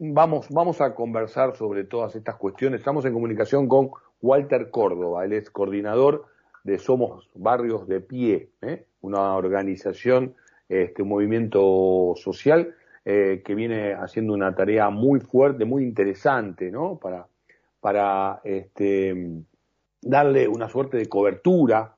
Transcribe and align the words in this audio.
vamos, 0.00 0.48
vamos 0.48 0.80
a 0.80 0.94
conversar 0.94 1.54
sobre 1.56 1.84
todas 1.84 2.16
estas 2.16 2.36
cuestiones. 2.36 2.80
Estamos 2.80 3.04
en 3.04 3.12
comunicación 3.12 3.68
con 3.68 3.90
Walter 4.22 4.70
Córdoba, 4.70 5.24
él 5.24 5.34
es 5.34 5.50
coordinador 5.50 6.26
de 6.64 6.78
Somos 6.78 7.28
Barrios 7.34 7.86
de 7.86 8.00
Pie, 8.00 8.50
¿eh? 8.62 8.84
una 9.02 9.36
organización, 9.36 10.34
este, 10.68 11.02
un 11.02 11.08
movimiento 11.08 12.14
social 12.16 12.74
eh, 13.04 13.42
que 13.44 13.54
viene 13.54 13.94
haciendo 13.94 14.32
una 14.32 14.54
tarea 14.54 14.90
muy 14.90 15.20
fuerte, 15.20 15.64
muy 15.64 15.82
interesante, 15.82 16.70
¿no? 16.70 16.98
Para, 16.98 17.26
para 17.80 18.40
este, 18.44 19.42
darle 20.02 20.48
una 20.48 20.68
suerte 20.68 20.96
de 20.96 21.06
cobertura 21.06 21.96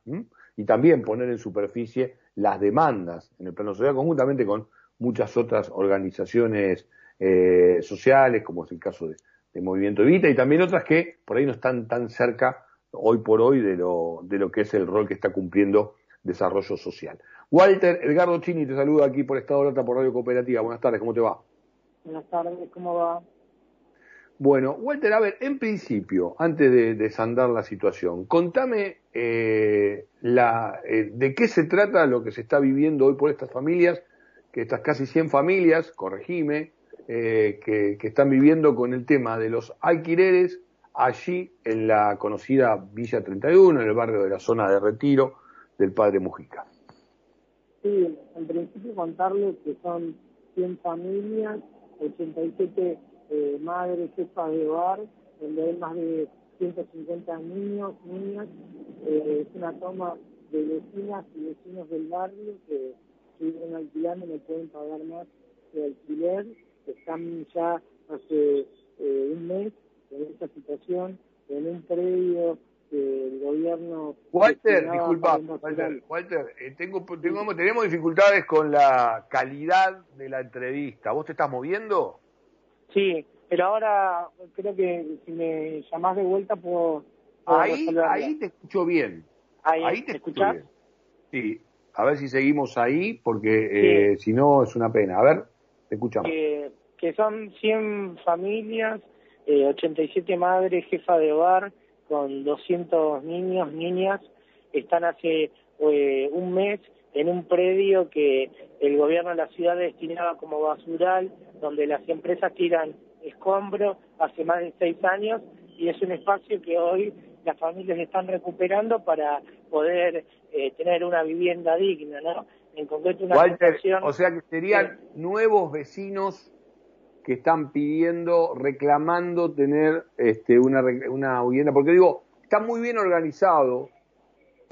y 0.56 0.64
también 0.64 1.02
poner 1.02 1.28
en 1.28 1.38
superficie 1.38 2.16
las 2.36 2.60
demandas 2.60 3.30
en 3.38 3.48
el 3.48 3.54
plano 3.54 3.74
social 3.74 3.94
conjuntamente 3.94 4.46
con 4.46 4.68
muchas 4.98 5.36
otras 5.36 5.70
organizaciones 5.72 6.86
eh, 7.18 7.78
sociales, 7.82 8.42
como 8.42 8.64
es 8.64 8.72
el 8.72 8.78
caso 8.78 9.08
de, 9.08 9.16
Movimiento 9.60 10.02
Evita, 10.02 10.30
y 10.30 10.34
también 10.34 10.62
otras 10.62 10.82
que 10.82 11.18
por 11.26 11.36
ahí 11.36 11.44
no 11.44 11.52
están 11.52 11.86
tan 11.86 12.08
cerca 12.08 12.64
hoy 12.90 13.18
por 13.18 13.42
hoy 13.42 13.60
de 13.60 13.76
lo, 13.76 14.20
de 14.22 14.38
lo 14.38 14.50
que 14.50 14.62
es 14.62 14.72
el 14.72 14.86
rol 14.86 15.06
que 15.06 15.12
está 15.12 15.30
cumpliendo 15.30 15.96
desarrollo 16.22 16.76
social. 16.78 17.18
Walter 17.50 18.00
Edgardo 18.02 18.40
Chini 18.40 18.64
te 18.64 18.74
saluda 18.74 19.04
aquí 19.04 19.24
por 19.24 19.36
Estado 19.36 19.70
de 19.70 19.84
por 19.84 19.98
Radio 19.98 20.12
Cooperativa. 20.12 20.62
Buenas 20.62 20.80
tardes, 20.80 21.00
¿cómo 21.00 21.12
te 21.12 21.20
va? 21.20 21.38
Buenas 22.04 22.24
tardes, 22.30 22.54
¿cómo 22.72 22.94
va? 22.94 23.20
Bueno, 24.38 24.72
Walter, 24.72 25.12
a 25.12 25.20
ver, 25.20 25.36
en 25.40 25.58
principio, 25.58 26.34
antes 26.38 26.72
de 26.72 26.94
desandar 26.94 27.50
la 27.50 27.62
situación, 27.62 28.24
contame 28.24 28.96
eh, 29.12 30.06
la, 30.20 30.80
eh, 30.84 31.10
de 31.12 31.34
qué 31.34 31.46
se 31.46 31.64
trata 31.64 32.06
lo 32.06 32.24
que 32.24 32.32
se 32.32 32.40
está 32.40 32.58
viviendo 32.58 33.06
hoy 33.06 33.14
por 33.14 33.30
estas 33.30 33.52
familias, 33.52 34.02
que 34.50 34.62
estas 34.62 34.80
casi 34.80 35.06
100 35.06 35.30
familias, 35.30 35.92
corregime, 35.92 36.72
eh, 37.08 37.60
que, 37.64 37.98
están 38.06 38.30
viviendo 38.30 38.74
con 38.74 38.92
el 38.92 39.06
tema 39.06 39.38
de 39.38 39.50
los 39.50 39.72
alquileres 39.80 40.60
allí 40.94 41.52
en 41.64 41.86
la 41.86 42.16
conocida 42.18 42.84
Villa 42.92 43.22
31, 43.22 43.80
en 43.80 43.88
el 43.88 43.94
barrio 43.94 44.22
de 44.22 44.30
la 44.30 44.38
zona 44.38 44.70
de 44.70 44.78
retiro 44.78 45.34
del 45.78 45.92
Padre 45.92 46.20
Mujica. 46.20 46.66
Sí, 47.82 48.16
en 48.36 48.46
principio 48.46 48.94
contarles 48.94 49.56
que 49.64 49.76
son 49.82 50.14
100 50.54 50.78
familias, 50.78 51.58
87 52.00 52.98
eh, 53.30 53.58
madres, 53.60 54.10
jefas 54.14 54.50
de 54.50 54.68
hogar, 54.68 55.00
donde 55.40 55.62
hay 55.62 55.76
más 55.78 55.94
de 55.94 56.28
150 56.58 57.38
niños, 57.38 57.94
niñas. 58.04 58.46
Eh, 59.06 59.46
es 59.46 59.56
una 59.56 59.72
toma 59.72 60.14
de 60.52 60.62
vecinas 60.62 61.24
y 61.34 61.46
vecinos 61.46 61.90
del 61.90 62.06
barrio 62.08 62.54
que 62.68 62.94
viven 63.40 63.74
alquilando 63.74 64.26
y 64.26 64.28
no 64.28 64.38
pueden 64.38 64.68
pagar 64.68 65.02
más 65.04 65.26
de 65.72 65.84
alquiler. 65.86 66.46
Están 66.86 67.46
ya 67.54 67.80
hace 68.08 68.66
eh, 68.98 69.32
un 69.34 69.46
mes 69.46 69.72
en 70.10 70.22
esta 70.22 70.48
situación, 70.48 71.18
en 71.48 71.66
un 71.66 71.82
predio 71.82 72.58
que 72.90 73.28
el 73.28 73.40
gobierno... 73.40 74.14
Walter, 74.32 74.90
disculpa, 74.90 75.38
Walter, 75.38 76.02
Walter 76.08 76.54
eh, 76.60 76.74
tengo, 76.76 77.04
tengo, 77.20 77.56
tenemos 77.56 77.84
dificultades 77.84 78.44
con 78.44 78.70
la 78.70 79.26
calidad 79.30 79.98
de 80.16 80.28
la 80.28 80.40
entrevista. 80.40 81.12
¿Vos 81.12 81.24
te 81.24 81.32
estás 81.32 81.50
moviendo? 81.50 82.20
Sí, 82.92 83.24
pero 83.48 83.66
ahora 83.66 84.28
creo 84.54 84.76
que 84.76 85.18
si 85.24 85.32
me 85.32 85.82
llamás 85.90 86.16
de 86.16 86.22
vuelta 86.22 86.56
puedo... 86.56 87.04
ahí, 87.46 87.88
ahí 88.06 88.34
te 88.34 88.46
escucho 88.46 88.84
bien. 88.84 89.24
Ahí, 89.62 90.02
te, 90.02 90.16
escuchás. 90.16 90.52
Bien. 90.52 90.66
Sí, 91.30 91.60
a 91.94 92.04
ver 92.04 92.18
si 92.18 92.28
seguimos 92.28 92.76
ahí, 92.76 93.14
porque 93.14 94.12
eh, 94.12 94.18
si 94.18 94.32
no 94.32 94.64
es 94.64 94.74
una 94.76 94.92
pena. 94.92 95.18
A 95.18 95.22
ver, 95.22 95.44
que 97.02 97.12
son 97.14 97.52
100 97.60 98.18
familias, 98.24 99.00
eh, 99.46 99.66
87 99.66 100.36
madres, 100.36 100.84
jefa 100.86 101.18
de 101.18 101.32
hogar, 101.32 101.72
con 102.08 102.44
200 102.44 103.24
niños, 103.24 103.72
niñas. 103.72 104.20
Están 104.72 105.04
hace 105.04 105.50
eh, 105.80 106.30
un 106.32 106.54
mes 106.54 106.80
en 107.14 107.28
un 107.28 107.44
predio 107.44 108.08
que 108.08 108.50
el 108.80 108.96
gobierno 108.96 109.30
de 109.30 109.36
la 109.36 109.48
ciudad 109.48 109.76
destinaba 109.76 110.36
como 110.38 110.60
basural, 110.60 111.32
donde 111.60 111.86
las 111.86 112.08
empresas 112.08 112.54
tiran 112.54 112.94
escombro 113.22 113.96
hace 114.18 114.44
más 114.44 114.60
de 114.60 114.72
seis 114.78 114.96
años 115.04 115.42
y 115.76 115.88
es 115.88 116.00
un 116.02 116.12
espacio 116.12 116.60
que 116.62 116.78
hoy 116.78 117.12
las 117.44 117.58
familias 117.58 117.98
están 117.98 118.28
recuperando 118.28 119.04
para 119.04 119.42
poder 119.70 120.24
eh, 120.52 120.70
tener 120.76 121.04
una 121.04 121.22
vivienda 121.22 121.76
digna, 121.76 122.20
¿no? 122.20 122.46
En 122.74 122.86
concreto 122.86 123.24
una 123.24 123.36
Walter, 123.36 123.78
o 124.02 124.12
sea 124.12 124.32
que 124.32 124.40
serían 124.42 124.98
nuevos 125.14 125.70
vecinos 125.72 126.50
que 127.24 127.34
están 127.34 127.70
pidiendo, 127.72 128.54
reclamando 128.54 129.52
tener 129.52 130.04
este, 130.16 130.58
una, 130.58 130.82
una 131.08 131.42
vivienda, 131.44 131.72
porque 131.72 131.92
digo, 131.92 132.24
está 132.42 132.60
muy 132.60 132.80
bien 132.80 132.98
organizado 132.98 133.90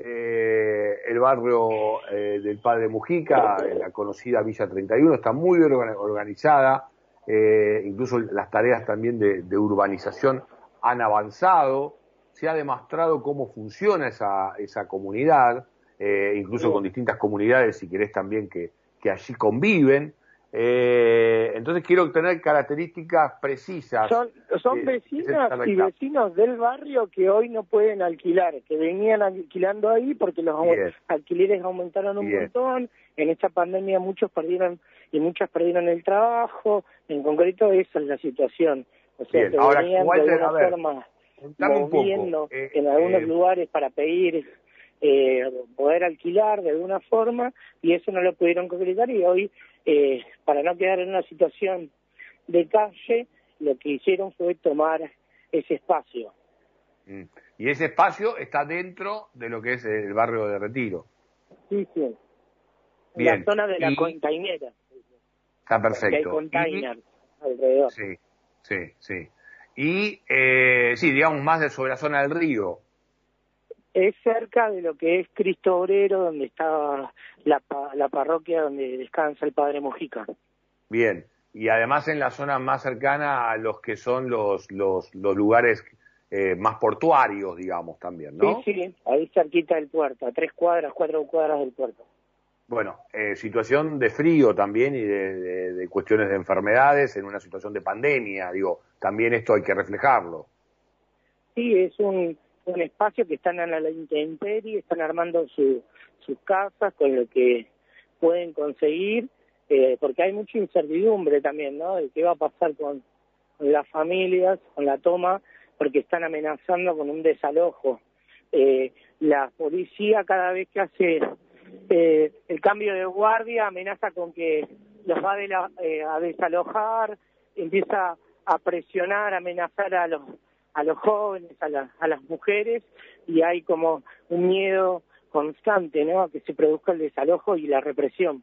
eh, 0.02 0.96
el 1.06 1.18
barrio 1.18 2.00
eh, 2.10 2.40
del 2.42 2.58
Padre 2.58 2.88
Mujica, 2.88 3.58
la 3.78 3.90
conocida 3.90 4.42
Villa 4.42 4.66
31, 4.66 5.14
está 5.14 5.32
muy 5.32 5.58
bien 5.58 5.72
organizada, 5.72 6.88
eh, 7.26 7.82
incluso 7.84 8.18
las 8.18 8.50
tareas 8.50 8.86
también 8.86 9.18
de, 9.18 9.58
urbanización 9.58 10.42
han 10.80 11.02
avanzado, 11.02 11.98
se 12.32 12.48
ha 12.48 12.54
demostrado 12.54 13.22
cómo 13.22 13.52
funciona 13.52 14.08
esa, 14.08 14.54
esa 14.56 14.88
comunidad, 14.88 15.66
eh, 16.00 16.32
incluso 16.36 16.72
con 16.72 16.82
distintas 16.82 17.18
comunidades, 17.18 17.76
si 17.76 17.88
querés 17.88 18.10
también, 18.10 18.48
que, 18.48 18.70
que 19.02 19.10
allí 19.10 19.34
conviven. 19.34 20.14
Eh, 20.52 21.52
entonces 21.54 21.84
quiero 21.84 22.10
tener 22.10 22.40
características 22.40 23.34
precisas. 23.40 24.08
Son, 24.08 24.30
son 24.62 24.84
vecinas 24.84 25.52
y 25.66 25.74
vecinos 25.76 26.34
del 26.34 26.56
barrio 26.56 27.06
que 27.08 27.28
hoy 27.28 27.50
no 27.50 27.64
pueden 27.64 28.00
alquilar, 28.00 28.54
que 28.66 28.76
venían 28.76 29.22
alquilando 29.22 29.90
ahí 29.90 30.14
porque 30.14 30.42
los 30.42 30.56
alquileres 31.06 31.62
aumentaron 31.62 32.16
un 32.16 32.32
montón. 32.32 32.88
En 33.18 33.28
esta 33.28 33.50
pandemia 33.50 34.00
muchos 34.00 34.30
perdieron 34.30 34.80
y 35.12 35.20
muchas 35.20 35.50
perdieron 35.50 35.86
el 35.86 36.02
trabajo. 36.02 36.82
En 37.08 37.22
concreto 37.22 37.70
esa 37.72 38.00
es 38.00 38.06
la 38.06 38.16
situación. 38.16 38.86
O 39.18 39.26
sea, 39.26 39.50
que 39.50 39.56
Ahora, 39.58 39.82
venían 39.82 40.06
de 40.06 40.32
alguna 40.32 40.70
forma 40.70 41.06
moviendo 41.58 42.48
eh, 42.50 42.70
en 42.74 42.86
algunos 42.88 43.22
eh, 43.22 43.26
lugares 43.26 43.68
para 43.68 43.90
pedir 43.90 44.46
eh, 45.00 45.50
poder 45.76 46.04
alquilar 46.04 46.62
de 46.62 46.70
alguna 46.70 47.00
forma 47.00 47.52
y 47.82 47.94
eso 47.94 48.12
no 48.12 48.20
lo 48.20 48.34
pudieron 48.34 48.68
concretar 48.68 49.10
y 49.10 49.24
hoy 49.24 49.50
eh, 49.86 50.22
para 50.44 50.62
no 50.62 50.76
quedar 50.76 51.00
en 51.00 51.08
una 51.08 51.22
situación 51.22 51.90
de 52.46 52.68
calle, 52.68 53.26
lo 53.60 53.76
que 53.78 53.90
hicieron 53.90 54.32
fue 54.32 54.54
tomar 54.54 55.00
ese 55.52 55.74
espacio. 55.74 56.32
Mm. 57.06 57.22
Y 57.58 57.70
ese 57.70 57.86
espacio 57.86 58.36
está 58.36 58.64
dentro 58.64 59.28
de 59.34 59.48
lo 59.48 59.62
que 59.62 59.74
es 59.74 59.84
el 59.84 60.12
barrio 60.12 60.46
de 60.46 60.58
Retiro. 60.58 61.06
Sí, 61.68 61.86
sí. 61.94 62.14
Bien. 63.14 63.40
La 63.40 63.44
zona 63.44 63.66
de 63.66 63.78
la 63.78 63.94
containera. 63.96 64.72
Está 65.62 65.80
perfecto. 65.80 66.38
Hay 66.52 66.84
alrededor. 67.40 67.90
Sí, 67.92 68.16
sí, 68.62 68.76
sí. 68.98 69.28
Y, 69.76 70.20
eh, 70.28 70.96
sí, 70.96 71.12
digamos 71.12 71.42
más 71.42 71.60
de 71.60 71.70
sobre 71.70 71.90
la 71.90 71.96
zona 71.96 72.22
del 72.22 72.32
río 72.32 72.80
es 73.94 74.14
cerca 74.22 74.70
de 74.70 74.82
lo 74.82 74.96
que 74.96 75.20
es 75.20 75.28
Cristo 75.34 75.78
Obrero, 75.78 76.24
donde 76.24 76.46
está 76.46 77.12
la, 77.44 77.62
la 77.94 78.08
parroquia 78.08 78.62
donde 78.62 78.98
descansa 78.98 79.46
el 79.46 79.52
Padre 79.52 79.80
Mojica. 79.80 80.26
Bien, 80.88 81.24
y 81.52 81.68
además 81.68 82.08
en 82.08 82.18
la 82.18 82.30
zona 82.30 82.58
más 82.58 82.82
cercana 82.82 83.50
a 83.50 83.56
los 83.56 83.80
que 83.80 83.96
son 83.96 84.30
los, 84.30 84.70
los, 84.70 85.14
los 85.14 85.36
lugares 85.36 85.84
eh, 86.30 86.54
más 86.54 86.76
portuarios, 86.76 87.56
digamos, 87.56 87.98
también, 87.98 88.36
¿no? 88.36 88.62
Sí, 88.64 88.72
sí, 88.72 88.94
ahí 89.04 89.28
cerquita 89.34 89.74
del 89.74 89.88
puerto, 89.88 90.26
a 90.26 90.32
tres 90.32 90.52
cuadras, 90.52 90.92
cuatro 90.92 91.24
cuadras 91.24 91.58
del 91.58 91.72
puerto. 91.72 92.04
Bueno, 92.68 92.98
eh, 93.12 93.34
situación 93.34 93.98
de 93.98 94.10
frío 94.10 94.54
también 94.54 94.94
y 94.94 95.00
de, 95.00 95.72
de, 95.72 95.88
cuestiones 95.88 96.28
de 96.28 96.36
enfermedades 96.36 97.16
en 97.16 97.24
una 97.24 97.40
situación 97.40 97.72
de 97.72 97.80
pandemia, 97.80 98.52
digo, 98.52 98.82
también 99.00 99.34
esto 99.34 99.54
hay 99.54 99.62
que 99.62 99.74
reflejarlo. 99.74 100.46
Sí, 101.56 101.76
es 101.76 101.98
un, 101.98 102.38
un 102.70 102.82
espacio 102.82 103.26
que 103.26 103.34
están 103.34 103.60
a 103.60 103.66
la 103.66 103.90
intemperie, 103.90 104.78
están 104.78 105.00
armando 105.00 105.46
su, 105.48 105.82
sus 106.20 106.38
casas 106.44 106.94
con 106.94 107.14
lo 107.14 107.28
que 107.28 107.66
pueden 108.18 108.52
conseguir, 108.52 109.28
eh, 109.68 109.96
porque 110.00 110.22
hay 110.22 110.32
mucha 110.32 110.58
incertidumbre 110.58 111.40
también, 111.40 111.78
¿no? 111.78 111.96
De 111.96 112.10
qué 112.10 112.22
va 112.22 112.32
a 112.32 112.36
pasar 112.36 112.74
con, 112.76 113.02
las 113.58 113.86
familias, 113.88 114.58
con 114.74 114.86
la 114.86 114.98
toma, 114.98 115.42
porque 115.76 115.98
están 115.98 116.24
amenazando 116.24 116.96
con 116.96 117.10
un 117.10 117.22
desalojo. 117.22 118.00
Eh, 118.52 118.92
la 119.20 119.50
policía 119.56 120.24
cada 120.24 120.52
vez 120.52 120.68
que 120.72 120.80
hace 120.80 121.20
eh, 121.90 122.32
el 122.48 122.60
cambio 122.60 122.94
de 122.94 123.04
guardia 123.04 123.66
amenaza 123.66 124.12
con 124.12 124.32
que 124.32 124.66
los 125.06 125.22
va 125.22 125.34
a, 125.34 126.14
a 126.14 126.20
desalojar, 126.20 127.18
empieza 127.54 128.16
a 128.46 128.58
presionar, 128.58 129.34
a 129.34 129.38
amenazar 129.38 129.94
a 129.94 130.08
los 130.08 130.22
a 130.74 130.84
los 130.84 130.98
jóvenes, 130.98 131.50
a, 131.60 131.90
a 131.98 132.08
las 132.08 132.22
mujeres, 132.28 132.82
y 133.26 133.42
hay 133.42 133.62
como 133.62 134.02
un 134.28 134.48
miedo 134.48 135.02
constante, 135.30 136.04
¿no? 136.04 136.22
A 136.22 136.30
que 136.30 136.40
se 136.40 136.54
produzca 136.54 136.92
el 136.92 136.98
desalojo 136.98 137.56
y 137.56 137.66
la 137.66 137.80
represión. 137.80 138.42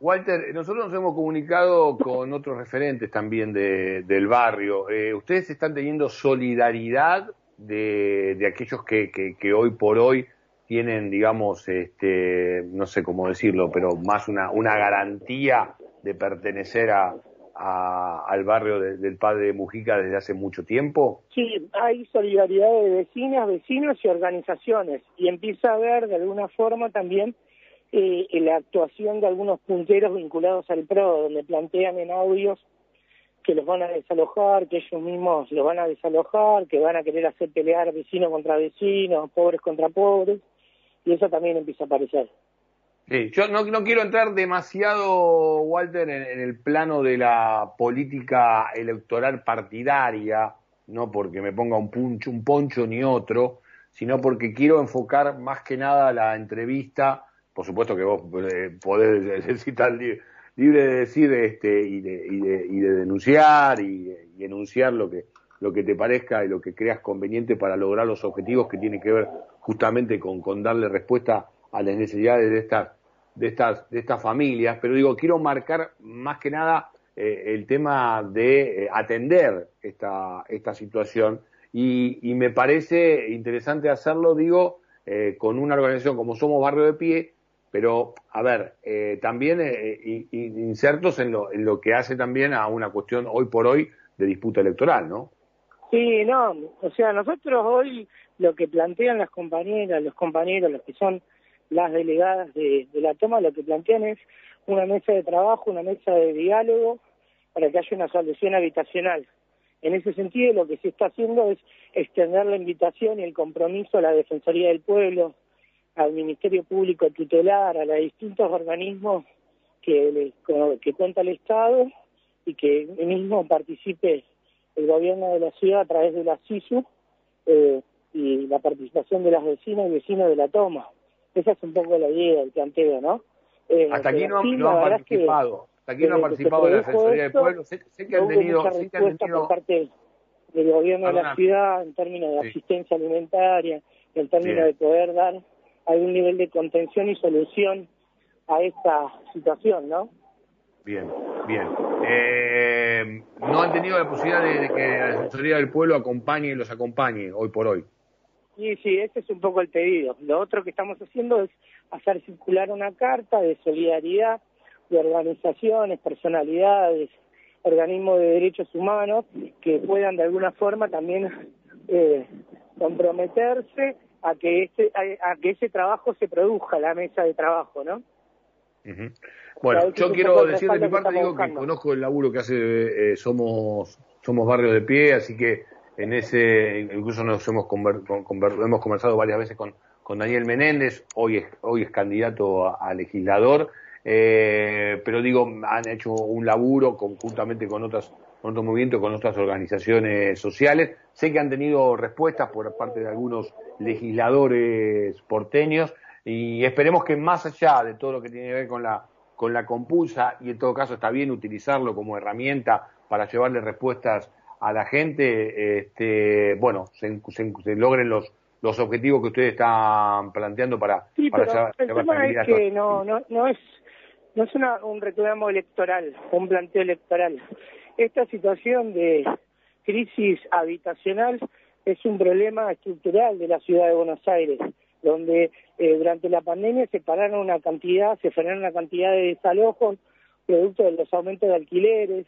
Walter, 0.00 0.52
nosotros 0.52 0.86
nos 0.86 0.94
hemos 0.94 1.14
comunicado 1.14 1.96
con 1.96 2.32
otros 2.32 2.56
referentes 2.56 3.08
también 3.10 3.52
de, 3.52 4.02
del 4.02 4.26
barrio. 4.26 4.90
Eh, 4.90 5.14
¿Ustedes 5.14 5.48
están 5.50 5.74
teniendo 5.74 6.08
solidaridad 6.08 7.30
de, 7.56 8.34
de 8.36 8.46
aquellos 8.48 8.84
que, 8.84 9.36
hoy 9.54 9.70
por 9.70 9.98
hoy 9.98 10.26
tienen, 10.66 11.08
digamos, 11.08 11.68
este, 11.68 12.64
no 12.66 12.86
sé 12.86 13.04
cómo 13.04 13.28
decirlo, 13.28 13.70
pero 13.70 13.94
más 13.94 14.26
una 14.28 14.76
garantía 14.76 15.74
de 16.02 16.14
pertenecer 16.14 16.90
a, 16.90 17.14
a, 17.54 18.24
al 18.26 18.44
barrio 18.44 18.80
de, 18.80 18.96
del 18.96 19.16
padre 19.16 19.52
Mujica 19.52 19.98
desde 19.98 20.16
hace 20.16 20.34
mucho 20.34 20.64
tiempo? 20.64 21.22
Sí, 21.34 21.68
hay 21.72 22.04
solidaridad 22.06 22.70
de 22.70 22.90
vecinas, 22.90 23.46
vecinos 23.46 23.98
y 24.02 24.08
organizaciones 24.08 25.02
y 25.16 25.28
empieza 25.28 25.70
a 25.70 25.74
haber 25.74 26.08
de 26.08 26.16
alguna 26.16 26.48
forma 26.48 26.90
también 26.90 27.34
eh, 27.92 28.26
la 28.40 28.56
actuación 28.56 29.20
de 29.20 29.26
algunos 29.26 29.60
punteros 29.60 30.14
vinculados 30.14 30.68
al 30.70 30.84
PRO, 30.84 31.24
donde 31.24 31.44
plantean 31.44 31.98
en 31.98 32.10
audios 32.10 32.58
que 33.44 33.54
los 33.54 33.66
van 33.66 33.82
a 33.82 33.88
desalojar, 33.88 34.68
que 34.68 34.78
ellos 34.78 35.02
mismos 35.02 35.50
los 35.52 35.64
van 35.64 35.78
a 35.78 35.86
desalojar, 35.86 36.66
que 36.68 36.78
van 36.78 36.96
a 36.96 37.02
querer 37.02 37.26
hacer 37.26 37.50
pelear 37.50 37.92
vecino 37.92 38.30
contra 38.30 38.56
vecino, 38.56 39.28
pobres 39.28 39.60
contra 39.60 39.88
pobres, 39.88 40.40
y 41.04 41.12
eso 41.12 41.28
también 41.28 41.56
empieza 41.56 41.84
a 41.84 41.86
aparecer. 41.86 42.28
Sí, 43.12 43.30
yo 43.30 43.46
no, 43.46 43.62
no 43.66 43.84
quiero 43.84 44.00
entrar 44.00 44.32
demasiado, 44.32 45.60
Walter, 45.60 46.08
en, 46.08 46.40
el 46.40 46.58
plano 46.58 47.02
de 47.02 47.18
la 47.18 47.74
política 47.76 48.70
electoral 48.74 49.44
partidaria, 49.44 50.54
no 50.86 51.10
porque 51.10 51.42
me 51.42 51.52
ponga 51.52 51.76
un, 51.76 51.90
puncho, 51.90 52.30
un 52.30 52.42
poncho 52.42 52.86
ni 52.86 53.04
otro, 53.04 53.60
sino 53.90 54.18
porque 54.18 54.54
quiero 54.54 54.80
enfocar 54.80 55.38
más 55.38 55.60
que 55.60 55.76
nada 55.76 56.10
la 56.14 56.34
entrevista. 56.36 57.26
Por 57.52 57.66
supuesto 57.66 57.94
que 57.94 58.02
vos 58.02 58.22
eh, 58.50 58.78
podés 58.80 59.62
tan 59.76 59.98
libre, 59.98 60.22
libre, 60.56 60.82
de 60.82 60.94
decir 61.00 61.30
este 61.34 61.82
y 61.82 62.00
de, 62.00 62.26
y 62.30 62.40
de, 62.40 62.66
y 62.66 62.80
de 62.80 62.92
denunciar 62.94 63.78
y, 63.80 64.10
y, 64.38 64.42
enunciar 64.42 64.94
lo 64.94 65.10
que 65.10 65.26
lo 65.60 65.70
que 65.70 65.84
te 65.84 65.94
parezca 65.94 66.46
y 66.46 66.48
lo 66.48 66.62
que 66.62 66.74
creas 66.74 67.00
conveniente 67.00 67.56
para 67.56 67.76
lograr 67.76 68.06
los 68.06 68.24
objetivos 68.24 68.68
que 68.68 68.78
tienen 68.78 69.02
que 69.02 69.12
ver 69.12 69.28
justamente 69.60 70.18
con, 70.18 70.40
con 70.40 70.62
darle 70.62 70.88
respuesta 70.88 71.50
a 71.72 71.82
las 71.82 71.94
necesidades 71.94 72.50
de 72.50 72.58
estas 72.58 73.01
de 73.34 73.48
estas 73.48 73.88
de 73.90 73.98
estas 73.98 74.22
familias 74.22 74.78
pero 74.80 74.94
digo 74.94 75.16
quiero 75.16 75.38
marcar 75.38 75.92
más 76.00 76.38
que 76.38 76.50
nada 76.50 76.90
eh, 77.16 77.44
el 77.46 77.66
tema 77.66 78.22
de 78.22 78.84
eh, 78.84 78.88
atender 78.92 79.68
esta 79.82 80.44
esta 80.48 80.74
situación 80.74 81.40
y, 81.72 82.18
y 82.22 82.34
me 82.34 82.50
parece 82.50 83.30
interesante 83.30 83.88
hacerlo 83.88 84.34
digo 84.34 84.80
eh, 85.06 85.36
con 85.38 85.58
una 85.58 85.74
organización 85.74 86.16
como 86.16 86.36
Somos 86.36 86.62
Barrio 86.62 86.84
de 86.84 86.94
Pie 86.94 87.34
pero 87.70 88.14
a 88.30 88.42
ver, 88.42 88.74
también 89.22 89.58
eh, 89.62 90.26
insertos 90.30 91.18
en 91.18 91.32
lo, 91.32 91.50
en 91.50 91.64
lo 91.64 91.80
que 91.80 91.94
hace 91.94 92.16
también 92.16 92.52
a 92.52 92.66
una 92.66 92.90
cuestión 92.90 93.26
hoy 93.26 93.46
por 93.46 93.66
hoy 93.66 93.88
de 94.18 94.26
disputa 94.26 94.60
electoral, 94.60 95.08
¿no? 95.08 95.30
Sí, 95.90 96.24
no, 96.24 96.54
o 96.80 96.90
sea, 96.90 97.12
nosotros 97.12 97.64
hoy 97.66 98.08
lo 98.38 98.54
que 98.54 98.66
plantean 98.66 99.18
las 99.18 99.30
compañeras, 99.30 100.02
los 100.02 100.14
compañeros, 100.14 100.70
los 100.70 100.82
que 100.82 100.94
son 100.94 101.22
las 101.72 101.92
delegadas 101.92 102.52
de, 102.54 102.86
de 102.92 103.00
la 103.00 103.14
toma, 103.14 103.40
lo 103.40 103.52
que 103.52 103.62
plantean 103.62 104.04
es 104.04 104.18
una 104.66 104.86
mesa 104.86 105.12
de 105.12 105.22
trabajo, 105.22 105.70
una 105.70 105.82
mesa 105.82 106.12
de 106.12 106.32
diálogo 106.32 106.98
para 107.52 107.70
que 107.70 107.78
haya 107.78 107.96
una 107.96 108.08
solución 108.08 108.54
habitacional. 108.54 109.26
En 109.82 109.94
ese 109.94 110.14
sentido, 110.14 110.52
lo 110.52 110.66
que 110.66 110.76
se 110.76 110.88
está 110.88 111.06
haciendo 111.06 111.50
es 111.50 111.58
extender 111.92 112.46
la 112.46 112.56
invitación 112.56 113.18
y 113.18 113.24
el 113.24 113.34
compromiso 113.34 113.98
a 113.98 114.02
la 114.02 114.12
Defensoría 114.12 114.68
del 114.68 114.80
Pueblo, 114.80 115.34
al 115.96 116.12
Ministerio 116.12 116.62
Público 116.62 117.10
tutelar, 117.10 117.76
a 117.76 117.84
los 117.84 117.96
distintos 117.96 118.50
organismos 118.50 119.24
que, 119.82 120.32
que 120.80 120.92
cuenta 120.92 121.22
el 121.22 121.28
Estado 121.28 121.90
y 122.46 122.54
que 122.54 122.86
mismo 123.04 123.46
participe 123.46 124.24
el 124.76 124.86
gobierno 124.86 125.34
de 125.34 125.40
la 125.40 125.50
ciudad 125.52 125.80
a 125.80 125.84
través 125.84 126.14
de 126.14 126.24
la 126.24 126.38
CISU 126.48 126.84
eh, 127.46 127.82
y 128.14 128.46
la 128.46 128.60
participación 128.60 129.24
de 129.24 129.32
las 129.32 129.44
vecinas 129.44 129.88
y 129.88 129.94
vecinos 129.94 130.28
de 130.28 130.36
la 130.36 130.48
toma. 130.48 130.88
Esa 131.34 131.52
es 131.52 131.58
un 131.62 131.72
poco 131.72 131.98
la 131.98 132.08
idea, 132.08 132.42
el 132.42 132.50
planteo, 132.50 133.00
¿no? 133.00 133.22
Eh, 133.68 133.88
Hasta 133.90 134.10
aquí 134.10 134.26
no, 134.26 134.42
no 134.42 134.70
han 134.70 134.90
participado. 134.90 135.68
Hasta 135.78 135.92
aquí 135.92 136.06
no 136.06 136.14
han 136.16 136.20
participado 136.20 136.66
de 136.66 136.70
la 136.70 136.76
Defensoría 136.78 137.22
del 137.24 137.32
Pueblo. 137.32 137.64
Sé, 137.64 137.80
sé 137.90 138.06
que 138.06 138.16
han 138.16 138.28
tenido... 138.28 138.70
Sé 138.70 138.90
que 138.90 138.96
han 138.96 139.16
tenido... 139.16 139.40
por 139.40 139.48
parte 139.48 139.88
del 140.52 140.70
gobierno 140.70 141.06
de 141.06 141.12
la 141.14 141.34
ciudad 141.34 141.82
en 141.82 141.94
términos 141.94 142.34
de 142.34 142.42
sí. 142.42 142.48
asistencia 142.48 142.96
alimentaria, 142.96 143.80
en 144.14 144.28
términos 144.28 144.56
Bien. 144.56 144.66
de 144.66 144.74
poder 144.74 145.14
dar 145.14 145.40
algún 145.86 146.12
nivel 146.12 146.36
de 146.36 146.50
contención 146.50 147.08
y 147.08 147.16
solución 147.16 147.88
a 148.48 148.62
esta 148.62 149.12
situación, 149.32 149.88
¿no? 149.88 150.10
Bien, 150.84 151.10
bien. 151.46 151.68
Eh, 152.06 153.22
¿No 153.38 153.62
han 153.62 153.72
tenido 153.72 153.98
la 153.98 154.08
posibilidad 154.08 154.42
de, 154.42 154.60
de, 154.60 154.68
que 154.68 154.98
la 154.98 155.06
Defensoría 155.06 155.56
del 155.56 155.70
Pueblo 155.70 155.96
acompañe 155.96 156.48
y 156.48 156.54
los 156.54 156.70
acompañe 156.70 157.32
hoy 157.32 157.48
por 157.48 157.66
hoy? 157.66 157.84
Sí, 158.56 158.76
sí, 158.82 158.98
ese 158.98 159.20
es 159.20 159.30
un 159.30 159.40
poco 159.40 159.60
el 159.60 159.68
pedido. 159.68 160.16
Lo 160.20 160.38
otro 160.40 160.62
que 160.62 160.70
estamos 160.70 160.98
haciendo 161.00 161.42
es 161.42 161.50
hacer 161.90 162.20
circular 162.24 162.70
una 162.70 162.92
carta 162.92 163.40
de 163.40 163.56
solidaridad 163.64 164.40
de 164.90 164.98
organizaciones, 164.98 165.98
personalidades, 166.00 167.08
organismos 167.62 168.18
de 168.18 168.26
derechos 168.26 168.68
humanos 168.74 169.24
que 169.60 169.78
puedan 169.78 170.16
de 170.16 170.24
alguna 170.24 170.52
forma 170.52 170.88
también 170.88 171.50
eh, 171.88 172.26
comprometerse 172.78 173.96
a 174.22 174.34
que 174.34 174.64
ese 174.64 174.92
a, 174.94 175.30
a, 175.30 175.36
que 175.36 175.50
ese 175.50 175.68
trabajo 175.68 176.14
se 176.14 176.28
produzca 176.28 176.78
la 176.78 176.94
mesa 176.94 177.22
de 177.24 177.34
trabajo, 177.34 177.82
¿no? 177.84 178.02
Uh 178.84 178.88
-huh. 178.88 179.12
Bueno, 179.62 179.80
o 179.80 179.82
sea, 179.84 179.92
yo 179.94 180.12
quiero 180.12 180.44
decir 180.44 180.70
de 180.70 180.78
mi 180.80 180.88
parte 180.88 181.12
digo 181.12 181.28
buscando. 181.28 181.54
que 181.54 181.60
conozco 181.60 181.92
el 181.92 182.00
laburo 182.00 182.32
que 182.32 182.38
hace 182.38 183.12
eh, 183.12 183.16
somos 183.16 183.98
somos 184.22 184.46
barrio 184.46 184.72
de 184.72 184.82
pie, 184.82 185.14
así 185.14 185.36
que 185.36 185.64
en 185.96 186.12
ese 186.12 186.80
incluso 186.80 187.24
nos 187.24 187.46
hemos 187.48 187.66
conver, 187.66 188.00
conver, 188.24 188.52
hemos 188.52 188.80
conversado 188.80 189.16
varias 189.16 189.38
veces 189.38 189.56
con 189.56 189.74
con 190.02 190.18
Daniel 190.18 190.44
Menéndez, 190.44 191.04
hoy 191.14 191.38
es 191.38 191.46
hoy 191.60 191.82
es 191.82 191.90
candidato 191.90 192.66
a, 192.66 192.74
a 192.74 192.94
legislador, 192.94 193.70
eh, 194.04 195.00
pero 195.04 195.22
digo 195.22 195.48
han 195.64 195.88
hecho 195.88 196.12
un 196.12 196.44
laburo 196.44 196.96
conjuntamente 196.96 197.68
con 197.68 197.84
otras 197.84 198.12
con 198.40 198.50
otros 198.50 198.64
movimientos, 198.64 199.00
con 199.00 199.14
otras 199.14 199.36
organizaciones 199.38 200.40
sociales. 200.40 200.96
Sé 201.12 201.32
que 201.32 201.38
han 201.38 201.48
tenido 201.48 201.96
respuestas 201.96 202.50
por 202.50 202.76
parte 202.76 202.98
de 202.98 203.08
algunos 203.08 203.54
legisladores 203.78 205.22
porteños 205.22 205.94
y 206.24 206.64
esperemos 206.64 207.04
que 207.04 207.16
más 207.16 207.46
allá 207.46 207.84
de 207.84 207.94
todo 207.94 208.12
lo 208.12 208.20
que 208.20 208.30
tiene 208.30 208.48
que 208.48 208.54
ver 208.54 208.68
con 208.68 208.82
la 208.82 209.04
con 209.36 209.52
la 209.52 209.66
compulsa 209.66 210.36
y 210.40 210.50
en 210.50 210.58
todo 210.58 210.74
caso 210.74 210.94
está 210.94 211.10
bien 211.10 211.30
utilizarlo 211.30 211.94
como 211.94 212.16
herramienta 212.16 212.88
para 213.08 213.28
llevarle 213.28 213.60
respuestas 213.60 214.30
a 214.62 214.72
la 214.72 214.84
gente, 214.86 215.78
este, 215.78 216.54
bueno, 216.54 216.86
se, 216.94 217.20
se, 217.30 217.52
se 217.52 217.76
logren 217.76 218.08
los 218.08 218.32
los 218.62 218.78
objetivos 218.78 219.20
que 219.22 219.26
ustedes 219.26 219.52
están 219.54 220.30
planteando 220.30 220.78
para, 220.78 221.08
sí, 221.16 221.28
para 221.30 221.46
pero 221.46 221.52
llevar, 221.52 221.74
el 221.78 222.06
tema 222.06 222.26
es 222.28 222.46
que 222.46 222.70
no, 222.70 223.02
no, 223.02 223.20
no 223.28 223.48
es 223.48 223.58
no 224.36 224.44
es 224.44 224.54
una, 224.54 224.76
un 224.84 225.00
reclamo 225.00 225.50
electoral, 225.50 226.14
un 226.30 226.48
planteo 226.48 226.82
electoral 226.82 227.42
esta 227.96 228.26
situación 228.26 228.94
de 228.94 229.24
crisis 229.84 230.40
habitacional 230.50 231.40
es 231.84 232.04
un 232.04 232.18
problema 232.18 232.70
estructural 232.72 233.38
de 233.38 233.48
la 233.48 233.60
ciudad 233.60 233.88
de 233.88 233.94
Buenos 233.94 234.26
Aires, 234.26 234.58
donde 235.02 235.50
eh, 235.78 235.96
durante 235.96 236.28
la 236.28 236.40
pandemia 236.40 236.86
se 236.86 237.00
pararon 237.00 237.40
una 237.40 237.60
cantidad, 237.60 238.18
se 238.20 238.30
frenaron 238.30 238.60
una 238.60 238.72
cantidad 238.72 239.10
de 239.12 239.34
desalojos 239.34 239.98
producto 240.46 240.84
de 240.84 240.92
los 240.92 241.12
aumentos 241.12 241.48
de 241.48 241.54
alquileres. 241.54 242.26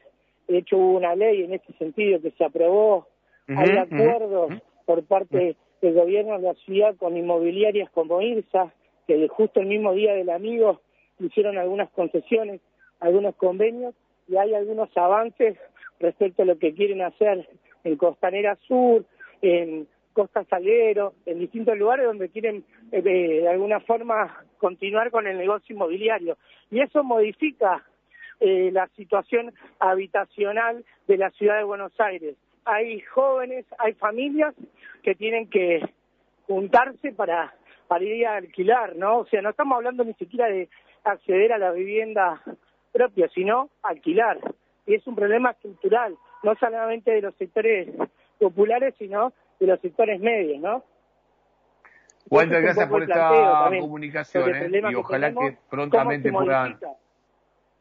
De 0.49 0.59
hecho, 0.59 0.77
hubo 0.77 0.97
una 0.97 1.15
ley 1.15 1.43
en 1.43 1.55
este 1.55 1.73
sentido 1.75 2.21
que 2.21 2.31
se 2.33 2.45
aprobó. 2.45 3.07
Uh 3.49 3.53
-huh, 3.53 3.59
Hay 3.59 3.77
acuerdos 3.77 4.51
uh 4.51 4.55
-huh. 4.55 4.63
por 4.87 5.05
parte 5.05 5.57
del 5.81 5.95
gobierno 5.95 6.39
de 6.39 6.43
la 6.43 6.55
ciudad 6.55 6.97
con 6.97 7.17
inmobiliarias 7.17 7.91
como 7.91 8.21
IRSA, 8.21 8.73
que 9.07 9.29
justo 9.29 9.61
el 9.61 9.67
mismo 9.67 9.93
día 9.93 10.15
del 10.15 10.31
amigo 10.31 10.81
hicieron 11.19 11.59
algunas 11.59 11.91
concesiones, 11.91 12.61
algunos 13.01 13.35
convenios 13.37 13.95
y 14.29 14.37
hay 14.37 14.55
algunos 14.55 14.89
avances 14.97 15.57
respecto 16.01 16.43
a 16.43 16.47
lo 16.47 16.59
que 16.59 16.75
quieren 16.75 17.03
hacer 17.03 17.49
en 17.85 17.97
Costanera 17.97 18.57
Sur, 18.67 19.05
en 19.43 19.87
Costa 20.13 20.45
Salguero, 20.45 21.13
en 21.27 21.41
distintos 21.41 21.77
lugares 21.77 22.07
donde 22.07 22.29
quieren 22.31 22.65
eh, 22.93 23.03
de 23.03 23.49
alguna 23.49 23.81
forma 23.81 24.45
continuar 24.59 25.11
con 25.11 25.27
el 25.27 25.37
negocio 25.37 25.75
inmobiliario. 25.75 26.39
Y 26.71 26.81
eso 26.81 27.05
modifica 27.05 27.85
eh, 28.41 28.71
la 28.73 28.89
situación 28.97 29.53
habitacional 29.79 30.85
de 31.07 31.17
la 31.17 31.31
ciudad 31.31 31.59
de 31.59 31.65
Buenos 31.65 31.93
Aires. 32.01 32.37
Hay 32.65 33.01
jóvenes, 33.01 33.67
hay 33.79 33.95
familias 33.95 34.55
que 35.03 35.15
tienen 35.15 35.49
que 35.49 35.87
juntarse 36.47 37.13
para, 37.13 37.55
para 37.89 38.05
ir 38.05 38.27
a 38.27 38.37
alquilar, 38.37 38.97
¿no? 38.97 39.19
O 39.19 39.27
sea, 39.27 39.43
no 39.43 39.51
estamos 39.51 39.77
hablando 39.77 40.05
ni 40.05 40.15
siquiera 40.15 40.47
de 40.47 40.69
acceder 41.05 41.53
a 41.53 41.59
la 41.59 41.73
vivienda 41.73 42.43
propio, 42.93 43.29
sino 43.31 43.71
alquilar. 43.83 44.39
Y 44.87 44.95
es 44.95 45.07
un 45.07 45.15
problema 45.15 45.51
estructural, 45.51 46.17
no 46.43 46.55
solamente 46.57 47.11
de 47.11 47.23
los 47.23 47.35
sectores 47.37 47.89
populares, 48.39 48.95
sino 48.99 49.33
de 49.61 49.67
los 49.67 49.81
sectores 49.81 50.21
medios, 50.21 50.61
¿no? 50.61 50.85
Walter, 52.31 52.63
gracias 52.63 52.89
por 52.89 53.03
esta 53.03 53.71
comunicación 53.81 54.55
¿eh? 54.55 54.83
y 54.91 54.95
ojalá 54.95 55.31
que, 55.33 55.51
que 55.51 55.59
prontamente 55.69 56.33
puedan... 56.33 56.79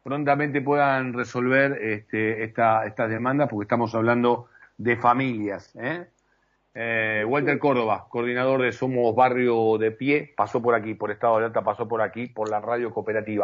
prontamente 0.03 0.61
puedan 0.61 1.13
resolver 1.13 1.81
este, 1.81 2.43
esta, 2.43 2.85
estas 2.85 3.09
demandas, 3.09 3.49
porque 3.49 3.63
estamos 3.63 3.95
hablando 3.95 4.47
de 4.77 4.97
familias. 4.97 5.73
¿eh? 5.75 6.07
Eh, 6.75 7.23
Walter 7.27 7.57
Córdoba, 7.57 8.07
coordinador 8.09 8.61
de 8.61 8.71
Somos 8.71 9.15
Barrio 9.15 9.77
de 9.77 9.91
Pie, 9.91 10.33
pasó 10.35 10.61
por 10.61 10.75
aquí, 10.75 10.93
por 10.93 11.11
Estado 11.11 11.39
de 11.39 11.45
Alta, 11.45 11.63
pasó 11.63 11.87
por 11.87 12.01
aquí, 12.01 12.27
por 12.27 12.49
la 12.49 12.59
radio 12.59 12.91
cooperativa. 12.91 13.41